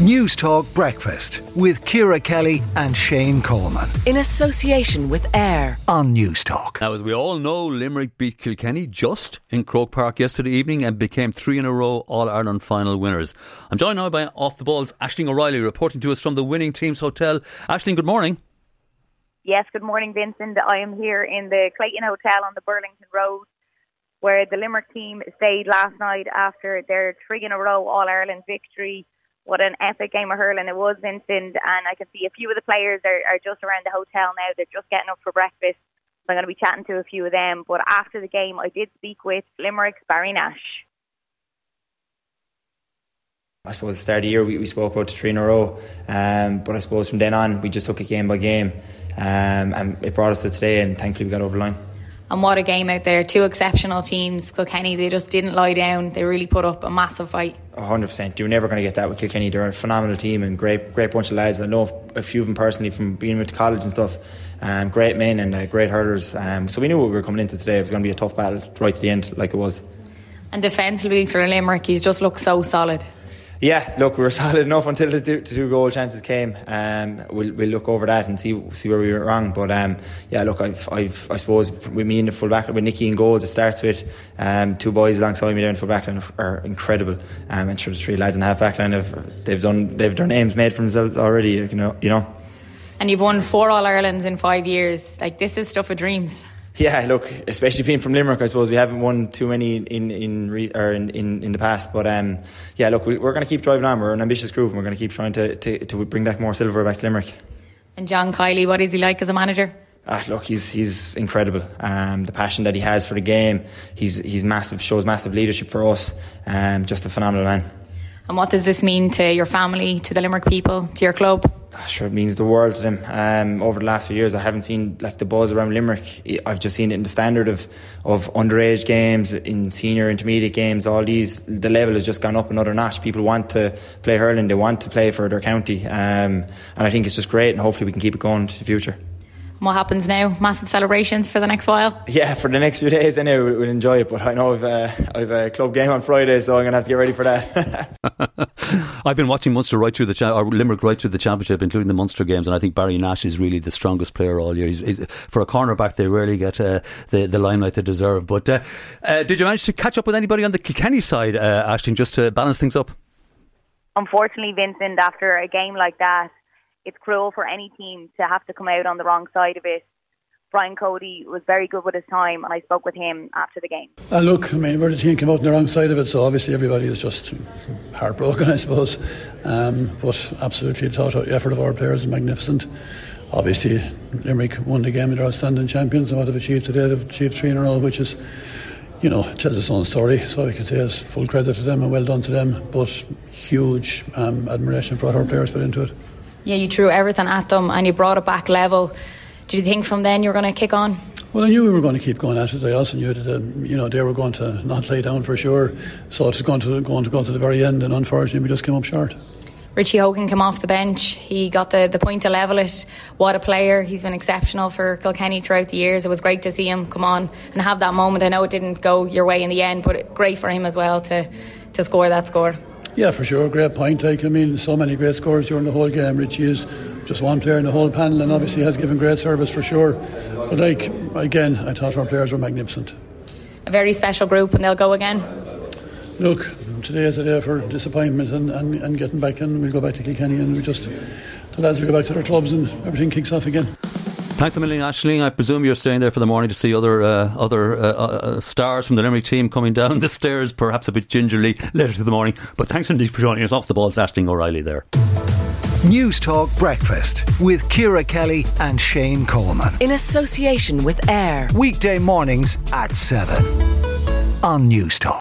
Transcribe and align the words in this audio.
Newstalk 0.00 0.72
Breakfast 0.72 1.42
with 1.54 1.84
Ciara 1.84 2.18
Kelly 2.18 2.62
and 2.74 2.96
Shane 2.96 3.42
Coleman. 3.42 3.86
In 4.06 4.16
association 4.16 5.10
with 5.10 5.26
AIR 5.36 5.76
on 5.88 6.14
Newstalk. 6.14 6.80
Now, 6.80 6.94
as 6.94 7.02
we 7.02 7.12
all 7.12 7.38
know, 7.38 7.66
Limerick 7.66 8.16
beat 8.16 8.38
Kilkenny 8.38 8.86
just 8.86 9.40
in 9.50 9.62
Croke 9.62 9.90
Park 9.90 10.18
yesterday 10.18 10.52
evening 10.52 10.86
and 10.86 10.98
became 10.98 11.32
three 11.32 11.58
in 11.58 11.66
a 11.66 11.72
row 11.72 11.98
All 12.06 12.30
Ireland 12.30 12.62
final 12.62 12.96
winners. 12.96 13.34
I'm 13.70 13.76
joined 13.76 13.96
now 13.96 14.08
by 14.08 14.28
Off 14.28 14.56
the 14.56 14.64
Ball's, 14.64 14.94
Ashling 15.02 15.28
O'Reilly, 15.28 15.60
reporting 15.60 16.00
to 16.00 16.12
us 16.12 16.18
from 16.18 16.34
the 16.34 16.44
winning 16.44 16.72
team's 16.72 17.00
hotel. 17.00 17.40
Ashling, 17.68 17.96
good 17.96 18.06
morning. 18.06 18.38
Yes, 19.44 19.66
good 19.70 19.82
morning, 19.82 20.14
Vincent. 20.14 20.56
I 20.66 20.78
am 20.78 20.96
here 20.96 21.22
in 21.22 21.50
the 21.50 21.70
Clayton 21.76 22.04
Hotel 22.04 22.42
on 22.42 22.52
the 22.54 22.62
Burlington 22.62 23.06
Road 23.12 23.44
where 24.20 24.46
the 24.50 24.56
Limerick 24.56 24.90
team 24.94 25.20
stayed 25.42 25.66
last 25.66 25.98
night 26.00 26.26
after 26.34 26.82
their 26.88 27.16
three 27.26 27.44
in 27.44 27.52
a 27.52 27.58
row 27.58 27.86
All 27.86 28.08
Ireland 28.08 28.44
victory 28.46 29.06
what 29.50 29.60
an 29.60 29.74
epic 29.80 30.12
game 30.12 30.30
of 30.30 30.38
hurling 30.38 30.68
it 30.68 30.76
was, 30.76 30.94
Vincent. 31.02 31.26
And 31.28 31.82
I 31.90 31.96
can 31.98 32.06
see 32.12 32.24
a 32.24 32.30
few 32.30 32.48
of 32.50 32.54
the 32.54 32.62
players 32.62 33.00
are, 33.04 33.34
are 33.34 33.38
just 33.42 33.64
around 33.64 33.82
the 33.84 33.90
hotel 33.90 34.32
now. 34.38 34.54
They're 34.56 34.64
just 34.72 34.88
getting 34.90 35.10
up 35.10 35.18
for 35.24 35.32
breakfast. 35.32 35.76
I'm 36.28 36.36
going 36.36 36.44
to 36.44 36.46
be 36.46 36.54
chatting 36.54 36.84
to 36.84 36.98
a 36.98 37.02
few 37.02 37.26
of 37.26 37.32
them. 37.32 37.64
But 37.66 37.80
after 37.88 38.20
the 38.20 38.28
game, 38.28 38.60
I 38.60 38.68
did 38.68 38.90
speak 38.94 39.24
with 39.24 39.42
Limerick's 39.58 40.02
Barry 40.08 40.32
Nash. 40.32 40.60
I 43.64 43.72
suppose 43.72 43.96
the 43.96 44.02
start 44.02 44.18
of 44.18 44.22
the 44.22 44.28
year 44.28 44.44
we, 44.44 44.56
we 44.56 44.66
spoke 44.66 44.92
about 44.92 45.08
the 45.08 45.14
three 45.14 45.30
in 45.30 45.36
a 45.36 45.44
row, 45.44 45.78
um, 46.08 46.62
but 46.64 46.76
I 46.76 46.78
suppose 46.78 47.10
from 47.10 47.18
then 47.18 47.34
on 47.34 47.60
we 47.60 47.68
just 47.68 47.86
took 47.86 48.00
it 48.00 48.04
game 48.04 48.26
by 48.26 48.38
game, 48.38 48.72
um, 49.18 49.74
and 49.74 49.98
it 50.02 50.14
brought 50.14 50.30
us 50.30 50.42
to 50.42 50.50
today, 50.50 50.80
and 50.80 50.96
thankfully 50.96 51.26
we 51.26 51.30
got 51.30 51.42
over 51.42 51.58
the 51.58 51.60
line. 51.60 51.89
And 52.30 52.44
what 52.44 52.58
a 52.58 52.62
game 52.62 52.88
out 52.88 53.02
there. 53.02 53.24
Two 53.24 53.42
exceptional 53.42 54.02
teams. 54.02 54.52
Kilkenny, 54.52 54.94
they 54.94 55.08
just 55.08 55.30
didn't 55.30 55.54
lie 55.54 55.74
down. 55.74 56.10
They 56.10 56.22
really 56.22 56.46
put 56.46 56.64
up 56.64 56.84
a 56.84 56.90
massive 56.90 57.30
fight. 57.30 57.56
100%. 57.76 58.38
You're 58.38 58.46
never 58.46 58.68
going 58.68 58.76
to 58.76 58.82
get 58.82 58.94
that 58.94 59.08
with 59.08 59.18
Kilkenny. 59.18 59.50
They're 59.50 59.66
a 59.66 59.72
phenomenal 59.72 60.16
team 60.16 60.44
and 60.44 60.56
great 60.56 60.92
great 60.94 61.10
bunch 61.10 61.32
of 61.32 61.36
lads. 61.36 61.60
I 61.60 61.66
know 61.66 62.04
a 62.14 62.22
few 62.22 62.40
of 62.40 62.46
them 62.46 62.54
personally 62.54 62.90
from 62.90 63.16
being 63.16 63.38
with 63.38 63.52
college 63.52 63.82
and 63.82 63.90
stuff. 63.90 64.16
Um, 64.62 64.90
great 64.90 65.16
men 65.16 65.40
and 65.40 65.52
uh, 65.54 65.66
great 65.66 65.90
hurlers. 65.90 66.34
Um, 66.36 66.68
so 66.68 66.80
we 66.80 66.86
knew 66.86 66.98
what 66.98 67.08
we 67.08 67.14
were 67.14 67.22
coming 67.22 67.40
into 67.40 67.58
today. 67.58 67.78
It 67.78 67.82
was 67.82 67.90
going 67.90 68.02
to 68.02 68.06
be 68.06 68.12
a 68.12 68.14
tough 68.14 68.36
battle 68.36 68.62
right 68.78 68.94
to 68.94 69.00
the 69.00 69.10
end, 69.10 69.36
like 69.36 69.52
it 69.52 69.56
was. 69.56 69.82
And 70.52 70.62
defensively 70.62 71.26
for 71.26 71.46
Limerick, 71.46 71.86
he's 71.86 72.02
just 72.02 72.22
looked 72.22 72.40
so 72.40 72.62
solid. 72.62 73.04
Yeah, 73.60 73.94
look, 73.98 74.16
we 74.16 74.22
were 74.22 74.30
solid 74.42 74.56
enough 74.56 74.86
until 74.86 75.10
the 75.10 75.20
two, 75.20 75.42
two 75.42 75.68
goal 75.68 75.90
chances 75.90 76.22
came. 76.22 76.56
Um, 76.66 77.22
we'll, 77.30 77.52
we'll 77.52 77.68
look 77.68 77.88
over 77.88 78.06
that 78.06 78.26
and 78.26 78.40
see 78.40 78.62
see 78.70 78.88
where 78.88 78.98
we 78.98 79.12
went 79.12 79.24
wrong. 79.24 79.52
But 79.52 79.70
um, 79.70 79.98
yeah, 80.30 80.44
look, 80.44 80.60
I've, 80.60 80.88
I've 80.90 81.30
I 81.30 81.36
suppose 81.36 81.70
with 81.88 82.06
me 82.06 82.18
in 82.18 82.26
the 82.26 82.32
full 82.32 82.48
back 82.48 82.68
with 82.68 82.82
Nicky 82.82 83.06
in 83.08 83.14
goals, 83.14 83.44
it 83.44 83.48
starts 83.48 83.82
with 83.82 84.10
um, 84.38 84.76
two 84.76 84.92
boys 84.92 85.18
alongside 85.18 85.54
me 85.54 85.60
there 85.60 85.70
in 85.70 85.76
full 85.76 85.88
back 85.88 86.06
line 86.06 86.22
are 86.38 86.62
incredible. 86.64 87.18
Um, 87.50 87.68
and 87.68 87.78
sure, 87.78 87.92
the 87.92 88.00
three 88.00 88.16
lads 88.16 88.34
in 88.34 88.42
half 88.42 88.60
back 88.60 88.78
line 88.78 88.92
have 88.92 89.44
they've 89.44 89.60
done 89.60 89.96
they've 89.96 90.16
their 90.16 90.26
names 90.26 90.56
made 90.56 90.72
for 90.72 90.80
themselves 90.80 91.18
already. 91.18 91.52
You 91.52 91.68
know, 91.74 91.96
you 92.00 92.08
know. 92.08 92.34
And 92.98 93.10
you've 93.10 93.20
won 93.20 93.40
four 93.42 93.70
All 93.70 93.86
Irelands 93.86 94.24
in 94.24 94.36
five 94.36 94.66
years. 94.66 95.12
Like 95.20 95.38
this 95.38 95.58
is 95.58 95.68
stuff 95.68 95.90
of 95.90 95.98
dreams. 95.98 96.44
Yeah, 96.76 97.04
look, 97.06 97.30
especially 97.48 97.84
being 97.84 97.98
from 97.98 98.12
Limerick, 98.12 98.40
I 98.40 98.46
suppose 98.46 98.70
we 98.70 98.76
haven't 98.76 99.00
won 99.00 99.28
too 99.28 99.48
many 99.48 99.76
in 99.76 100.10
in 100.10 100.50
re, 100.50 100.70
or 100.74 100.92
in, 100.92 101.10
in, 101.10 101.42
in, 101.42 101.52
the 101.52 101.58
past. 101.58 101.92
But 101.92 102.06
um, 102.06 102.38
yeah, 102.76 102.88
look, 102.88 103.06
we, 103.06 103.16
are 103.16 103.32
going 103.32 103.42
to 103.42 103.46
keep 103.46 103.62
driving 103.62 103.84
on. 103.84 104.00
We're 104.00 104.12
an 104.12 104.22
ambitious 104.22 104.50
group, 104.50 104.68
and 104.68 104.76
we're 104.76 104.84
going 104.84 104.94
to 104.94 104.98
keep 104.98 105.10
trying 105.10 105.32
to, 105.32 105.56
to, 105.56 105.84
to 105.86 106.04
bring 106.04 106.24
back 106.24 106.40
more 106.40 106.54
silver 106.54 106.82
back 106.84 106.96
to 106.98 107.06
Limerick. 107.06 107.36
And 107.96 108.08
John 108.08 108.32
Kiely, 108.32 108.66
what 108.66 108.80
is 108.80 108.92
he 108.92 108.98
like 108.98 109.20
as 109.20 109.28
a 109.28 109.32
manager? 109.32 109.74
Ah, 110.06 110.24
look, 110.28 110.44
he's 110.44 110.70
he's 110.70 111.14
incredible. 111.16 111.62
Um, 111.78 112.24
the 112.24 112.32
passion 112.32 112.64
that 112.64 112.74
he 112.74 112.80
has 112.80 113.06
for 113.06 113.14
the 113.14 113.20
game, 113.20 113.64
he's 113.94 114.16
he's 114.16 114.44
massive. 114.44 114.80
Shows 114.80 115.04
massive 115.04 115.34
leadership 115.34 115.70
for 115.70 115.86
us. 115.86 116.14
Um, 116.46 116.86
just 116.86 117.04
a 117.04 117.10
phenomenal 117.10 117.44
man. 117.44 117.64
And 118.28 118.36
what 118.36 118.50
does 118.50 118.64
this 118.64 118.82
mean 118.82 119.10
to 119.10 119.32
your 119.32 119.46
family, 119.46 120.00
to 120.00 120.14
the 120.14 120.20
Limerick 120.20 120.46
people, 120.46 120.86
to 120.86 121.04
your 121.04 121.12
club? 121.12 121.59
Sure 121.86 122.06
it 122.06 122.12
means 122.12 122.36
the 122.36 122.44
world 122.44 122.74
to 122.76 122.82
them. 122.82 122.98
Um, 123.06 123.62
over 123.62 123.78
the 123.78 123.86
last 123.86 124.08
few 124.08 124.16
years, 124.16 124.34
I 124.34 124.40
haven't 124.40 124.62
seen 124.62 124.96
like 125.00 125.18
the 125.18 125.24
buzz 125.24 125.52
around 125.52 125.72
Limerick. 125.72 126.40
I've 126.46 126.60
just 126.60 126.76
seen 126.76 126.90
it 126.90 126.94
in 126.94 127.02
the 127.02 127.08
standard 127.08 127.48
of 127.48 127.68
of 128.04 128.32
underage 128.34 128.86
games, 128.86 129.32
in 129.32 129.70
senior, 129.70 130.10
intermediate 130.10 130.52
games. 130.52 130.86
All 130.86 131.04
these, 131.04 131.42
the 131.44 131.70
level 131.70 131.94
has 131.94 132.04
just 132.04 132.22
gone 132.22 132.36
up 132.36 132.50
another 132.50 132.74
notch. 132.74 133.02
People 133.02 133.22
want 133.22 133.50
to 133.50 133.78
play 134.02 134.16
hurling. 134.16 134.48
They 134.48 134.54
want 134.54 134.80
to 134.82 134.90
play 134.90 135.10
for 135.10 135.28
their 135.28 135.40
county, 135.40 135.86
um, 135.86 136.44
and 136.76 136.86
I 136.86 136.90
think 136.90 137.06
it's 137.06 137.16
just 137.16 137.28
great. 137.28 137.50
And 137.50 137.60
hopefully, 137.60 137.86
we 137.86 137.92
can 137.92 138.00
keep 138.00 138.14
it 138.14 138.20
going 138.20 138.46
to 138.46 138.58
the 138.58 138.64
future 138.64 138.96
what 139.60 139.74
happens 139.74 140.08
now? 140.08 140.36
Massive 140.40 140.68
celebrations 140.68 141.30
for 141.30 141.38
the 141.38 141.46
next 141.46 141.66
while? 141.66 142.02
Yeah, 142.08 142.34
for 142.34 142.48
the 142.48 142.58
next 142.58 142.80
few 142.80 142.90
days 142.90 143.18
I 143.18 143.22
we'll, 143.22 143.44
we'll 143.58 143.68
enjoy 143.68 143.98
it. 143.98 144.08
But 144.08 144.22
I 144.22 144.34
know 144.34 144.54
I've, 144.54 144.64
uh, 144.64 144.90
I've 145.14 145.30
a 145.30 145.50
club 145.50 145.74
game 145.74 145.90
on 145.90 146.00
Friday, 146.02 146.40
so 146.40 146.56
I'm 146.56 146.64
going 146.64 146.72
to 146.72 146.76
have 146.76 146.84
to 146.84 146.88
get 146.88 146.94
ready 146.94 147.12
for 147.12 147.24
that. 147.24 147.96
I've 149.04 149.16
been 149.16 149.28
watching 149.28 149.52
Munster 149.52 149.78
right 149.78 149.94
through 149.94 150.06
the 150.06 150.14
cha- 150.14 150.32
or 150.32 150.44
Limerick 150.46 150.82
right 150.82 150.98
through 150.98 151.10
the 151.10 151.18
championship, 151.18 151.62
including 151.62 151.88
the 151.88 151.94
Munster 151.94 152.24
games, 152.24 152.46
and 152.46 152.54
I 152.54 152.58
think 152.58 152.74
Barry 152.74 152.96
Nash 152.96 153.24
is 153.24 153.38
really 153.38 153.58
the 153.58 153.70
strongest 153.70 154.14
player 154.14 154.40
all 154.40 154.56
year. 154.56 154.66
He's, 154.66 154.80
he's, 154.80 155.06
for 155.28 155.42
a 155.42 155.46
cornerback, 155.46 155.96
they 155.96 156.06
rarely 156.06 156.36
get 156.36 156.60
uh, 156.60 156.80
the 157.10 157.26
the 157.26 157.38
limelight 157.38 157.74
they 157.74 157.82
deserve. 157.82 158.26
But 158.26 158.48
uh, 158.48 158.62
uh, 159.02 159.22
did 159.24 159.38
you 159.38 159.44
manage 159.44 159.64
to 159.64 159.72
catch 159.72 159.98
up 159.98 160.06
with 160.06 160.16
anybody 160.16 160.44
on 160.44 160.52
the 160.52 160.58
Kilkenny 160.58 161.00
side, 161.00 161.36
uh, 161.36 161.64
Ashton, 161.66 161.94
just 161.94 162.14
to 162.14 162.30
balance 162.30 162.58
things 162.58 162.76
up? 162.76 162.90
Unfortunately, 163.96 164.52
Vincent, 164.54 164.98
after 164.98 165.36
a 165.36 165.48
game 165.48 165.74
like 165.74 165.98
that, 165.98 166.30
it's 166.84 166.96
cruel 166.98 167.30
for 167.30 167.46
any 167.46 167.70
team 167.76 168.10
to 168.16 168.26
have 168.26 168.44
to 168.46 168.52
come 168.52 168.68
out 168.68 168.86
on 168.86 168.96
the 168.96 169.04
wrong 169.04 169.26
side 169.32 169.56
of 169.56 169.64
it. 169.64 169.84
Brian 170.50 170.74
Cody 170.74 171.24
was 171.28 171.42
very 171.46 171.68
good 171.68 171.84
with 171.84 171.94
his 171.94 172.02
time, 172.10 172.42
and 172.42 172.52
I 172.52 172.60
spoke 172.62 172.84
with 172.84 172.96
him 172.96 173.30
after 173.34 173.60
the 173.60 173.68
game. 173.68 173.88
Uh, 174.10 174.18
look, 174.18 174.52
I 174.52 174.56
mean, 174.56 174.80
where 174.80 174.90
the 174.90 174.96
team 174.96 175.16
came 175.16 175.30
out 175.30 175.38
on 175.38 175.44
the 175.44 175.52
wrong 175.52 175.68
side 175.68 175.92
of 175.92 175.98
it, 175.98 176.08
so 176.08 176.24
obviously 176.24 176.54
everybody 176.54 176.86
is 176.86 177.00
just 177.00 177.32
heartbroken, 177.94 178.50
I 178.50 178.56
suppose. 178.56 178.98
Um, 179.44 179.96
but 180.02 180.32
absolutely, 180.40 180.88
the 180.88 181.26
effort 181.30 181.52
of 181.52 181.60
our 181.60 181.72
players 181.72 182.00
is 182.00 182.08
magnificent. 182.08 182.66
Obviously, 183.32 183.80
Limerick 184.24 184.58
won 184.66 184.82
the 184.82 184.90
game, 184.90 185.14
they're 185.14 185.24
outstanding 185.24 185.68
champions, 185.68 186.10
and 186.10 186.18
what 186.18 186.24
they've 186.24 186.34
achieved 186.34 186.66
today, 186.66 186.88
they've 186.88 187.08
achieved 187.08 187.34
three 187.34 187.50
in 187.50 187.56
a 187.56 187.62
row, 187.62 187.78
which 187.78 188.00
is, 188.00 188.16
you 189.02 189.08
know, 189.08 189.22
tells 189.34 189.56
its 189.56 189.70
own 189.70 189.84
story. 189.84 190.18
So 190.18 190.48
I 190.48 190.52
can 190.52 190.64
say 190.64 190.78
it's 190.78 190.98
full 190.98 191.28
credit 191.28 191.54
to 191.54 191.62
them 191.62 191.84
and 191.84 191.92
well 191.92 192.04
done 192.04 192.22
to 192.22 192.32
them, 192.32 192.66
but 192.72 192.88
huge 193.30 194.04
um, 194.16 194.48
admiration 194.48 194.96
for 194.96 195.06
what 195.06 195.14
our 195.14 195.24
players 195.24 195.52
put 195.52 195.62
into 195.62 195.82
it. 195.82 195.92
Yeah, 196.44 196.56
you 196.56 196.68
threw 196.68 196.90
everything 196.90 197.26
at 197.26 197.48
them 197.48 197.70
and 197.70 197.86
you 197.86 197.92
brought 197.92 198.18
it 198.18 198.24
back 198.24 198.48
level. 198.48 198.92
Did 199.48 199.58
you 199.58 199.62
think 199.62 199.84
from 199.84 200.02
then 200.02 200.22
you 200.22 200.28
were 200.28 200.32
going 200.32 200.52
to 200.52 200.58
kick 200.58 200.72
on? 200.72 200.96
Well, 201.32 201.44
I 201.44 201.48
knew 201.48 201.62
we 201.62 201.70
were 201.70 201.80
going 201.80 201.94
to 201.94 202.00
keep 202.00 202.18
going 202.18 202.38
at 202.38 202.52
it. 202.54 202.64
I 202.64 202.72
also 202.72 202.96
knew 202.96 203.14
that 203.14 203.36
um, 203.36 203.64
you 203.64 203.76
know 203.76 203.88
they 203.88 204.02
were 204.02 204.12
going 204.12 204.32
to 204.34 204.66
not 204.66 204.90
lay 204.90 205.00
down 205.00 205.22
for 205.22 205.36
sure. 205.36 205.72
So 206.08 206.28
it's 206.28 206.42
going 206.42 206.60
to 206.60 206.80
going 206.80 207.04
to 207.04 207.10
go 207.10 207.22
to 207.22 207.30
the 207.30 207.38
very 207.38 207.64
end, 207.64 207.84
and 207.84 207.94
unfortunately, 207.94 208.40
we 208.40 208.48
just 208.48 208.64
came 208.64 208.74
up 208.74 208.84
short. 208.84 209.14
Richie 209.76 209.98
Hogan 209.98 210.26
came 210.26 210.42
off 210.42 210.60
the 210.60 210.66
bench. 210.66 211.14
He 211.14 211.48
got 211.48 211.70
the, 211.70 211.88
the 211.90 212.00
point 212.00 212.22
to 212.22 212.30
level 212.30 212.58
it. 212.58 212.84
What 213.16 213.36
a 213.36 213.40
player. 213.40 213.82
He's 213.82 214.02
been 214.02 214.14
exceptional 214.14 214.70
for 214.70 214.96
Kilkenny 214.96 215.40
throughout 215.40 215.68
the 215.68 215.76
years. 215.76 216.04
It 216.04 216.08
was 216.08 216.20
great 216.20 216.42
to 216.42 216.52
see 216.52 216.68
him 216.68 216.86
come 216.90 217.04
on 217.04 217.30
and 217.52 217.62
have 217.62 217.78
that 217.78 217.94
moment. 217.94 218.24
I 218.24 218.28
know 218.28 218.42
it 218.42 218.50
didn't 218.50 218.80
go 218.80 219.04
your 219.04 219.24
way 219.24 219.44
in 219.44 219.50
the 219.50 219.62
end, 219.62 219.84
but 219.84 220.12
great 220.12 220.38
for 220.38 220.50
him 220.50 220.66
as 220.66 220.74
well 220.74 221.00
to, 221.02 221.30
to 221.74 221.84
score 221.84 222.08
that 222.08 222.26
score. 222.26 222.56
Yeah, 223.00 223.12
for 223.12 223.24
sure. 223.24 223.48
Great 223.48 223.74
point. 223.74 224.02
Like, 224.02 224.26
I 224.26 224.28
mean, 224.28 224.58
so 224.58 224.76
many 224.76 224.94
great 224.94 225.16
scores 225.16 225.48
during 225.48 225.64
the 225.64 225.72
whole 225.72 225.88
game. 225.88 226.18
Richie 226.18 226.42
is 226.42 226.66
just 227.06 227.22
one 227.22 227.40
player 227.40 227.56
in 227.56 227.64
the 227.64 227.72
whole 227.72 227.88
panel 227.88 228.20
and 228.20 228.30
obviously 228.30 228.62
has 228.62 228.76
given 228.76 228.98
great 228.98 229.18
service 229.18 229.50
for 229.50 229.62
sure. 229.62 229.94
But, 230.34 230.58
like, 230.58 230.92
again, 231.14 231.56
I 231.56 231.72
thought 231.72 231.96
our 231.96 232.04
players 232.04 232.30
were 232.30 232.36
magnificent. 232.36 232.94
A 233.64 233.70
very 233.70 233.94
special 233.94 234.26
group, 234.26 234.52
and 234.52 234.62
they'll 234.62 234.74
go 234.74 234.92
again. 234.92 235.18
Look, 236.18 236.54
today 236.82 237.04
is 237.04 237.16
a 237.16 237.24
day 237.24 237.40
for 237.40 237.66
disappointment 237.68 238.32
and, 238.32 238.50
and, 238.50 238.74
and 238.74 238.98
getting 238.98 239.18
back 239.18 239.40
in. 239.40 239.62
We'll 239.62 239.72
go 239.72 239.80
back 239.80 239.94
to 239.94 240.02
Kilkenny 240.02 240.34
and 240.34 240.54
we 240.54 240.60
just, 240.60 240.86
the 241.52 241.62
lads 241.62 241.80
will 241.80 241.86
go 241.86 241.96
back 241.96 242.04
to 242.08 242.12
their 242.12 242.22
clubs 242.22 242.52
and 242.52 242.68
everything 242.86 243.08
kicks 243.08 243.32
off 243.32 243.46
again. 243.46 243.78
Thanks 244.40 244.56
a 244.56 244.60
million, 244.60 244.80
Ashling. 244.80 245.20
I 245.20 245.28
presume 245.28 245.66
you're 245.66 245.74
staying 245.74 246.00
there 246.00 246.10
for 246.10 246.18
the 246.18 246.26
morning 246.26 246.48
to 246.48 246.54
see 246.54 246.74
other 246.74 247.02
uh, 247.02 247.28
other 247.36 247.76
uh, 247.78 247.92
uh, 247.92 248.40
stars 248.40 248.86
from 248.86 248.96
the 248.96 249.02
Limerick 249.02 249.24
team 249.24 249.50
coming 249.50 249.74
down 249.74 249.98
the 249.98 250.08
stairs, 250.08 250.50
perhaps 250.50 250.88
a 250.88 250.92
bit 250.92 251.10
gingerly 251.10 251.58
later 251.74 251.92
to 251.92 252.02
the 252.02 252.10
morning. 252.10 252.32
But 252.56 252.66
thanks 252.66 252.88
indeed 252.88 253.08
for 253.08 253.20
joining 253.20 253.44
us 253.44 253.52
off 253.52 253.66
the 253.66 253.74
balls, 253.74 253.96
Ashling 253.96 254.26
O'Reilly 254.30 254.62
there. 254.62 254.86
Newstalk 255.84 256.58
Breakfast 256.58 257.24
with 257.38 257.68
Ciara 257.68 258.02
Kelly 258.02 258.46
and 258.60 258.80
Shane 258.80 259.26
Coleman. 259.26 259.74
In 259.78 259.90
association 259.90 260.84
with 260.84 261.06
AIR. 261.06 261.50
Weekday 261.54 261.98
mornings 261.98 262.56
at 262.72 262.96
7 262.96 263.44
on 264.42 264.70
Newstalk. 264.70 265.18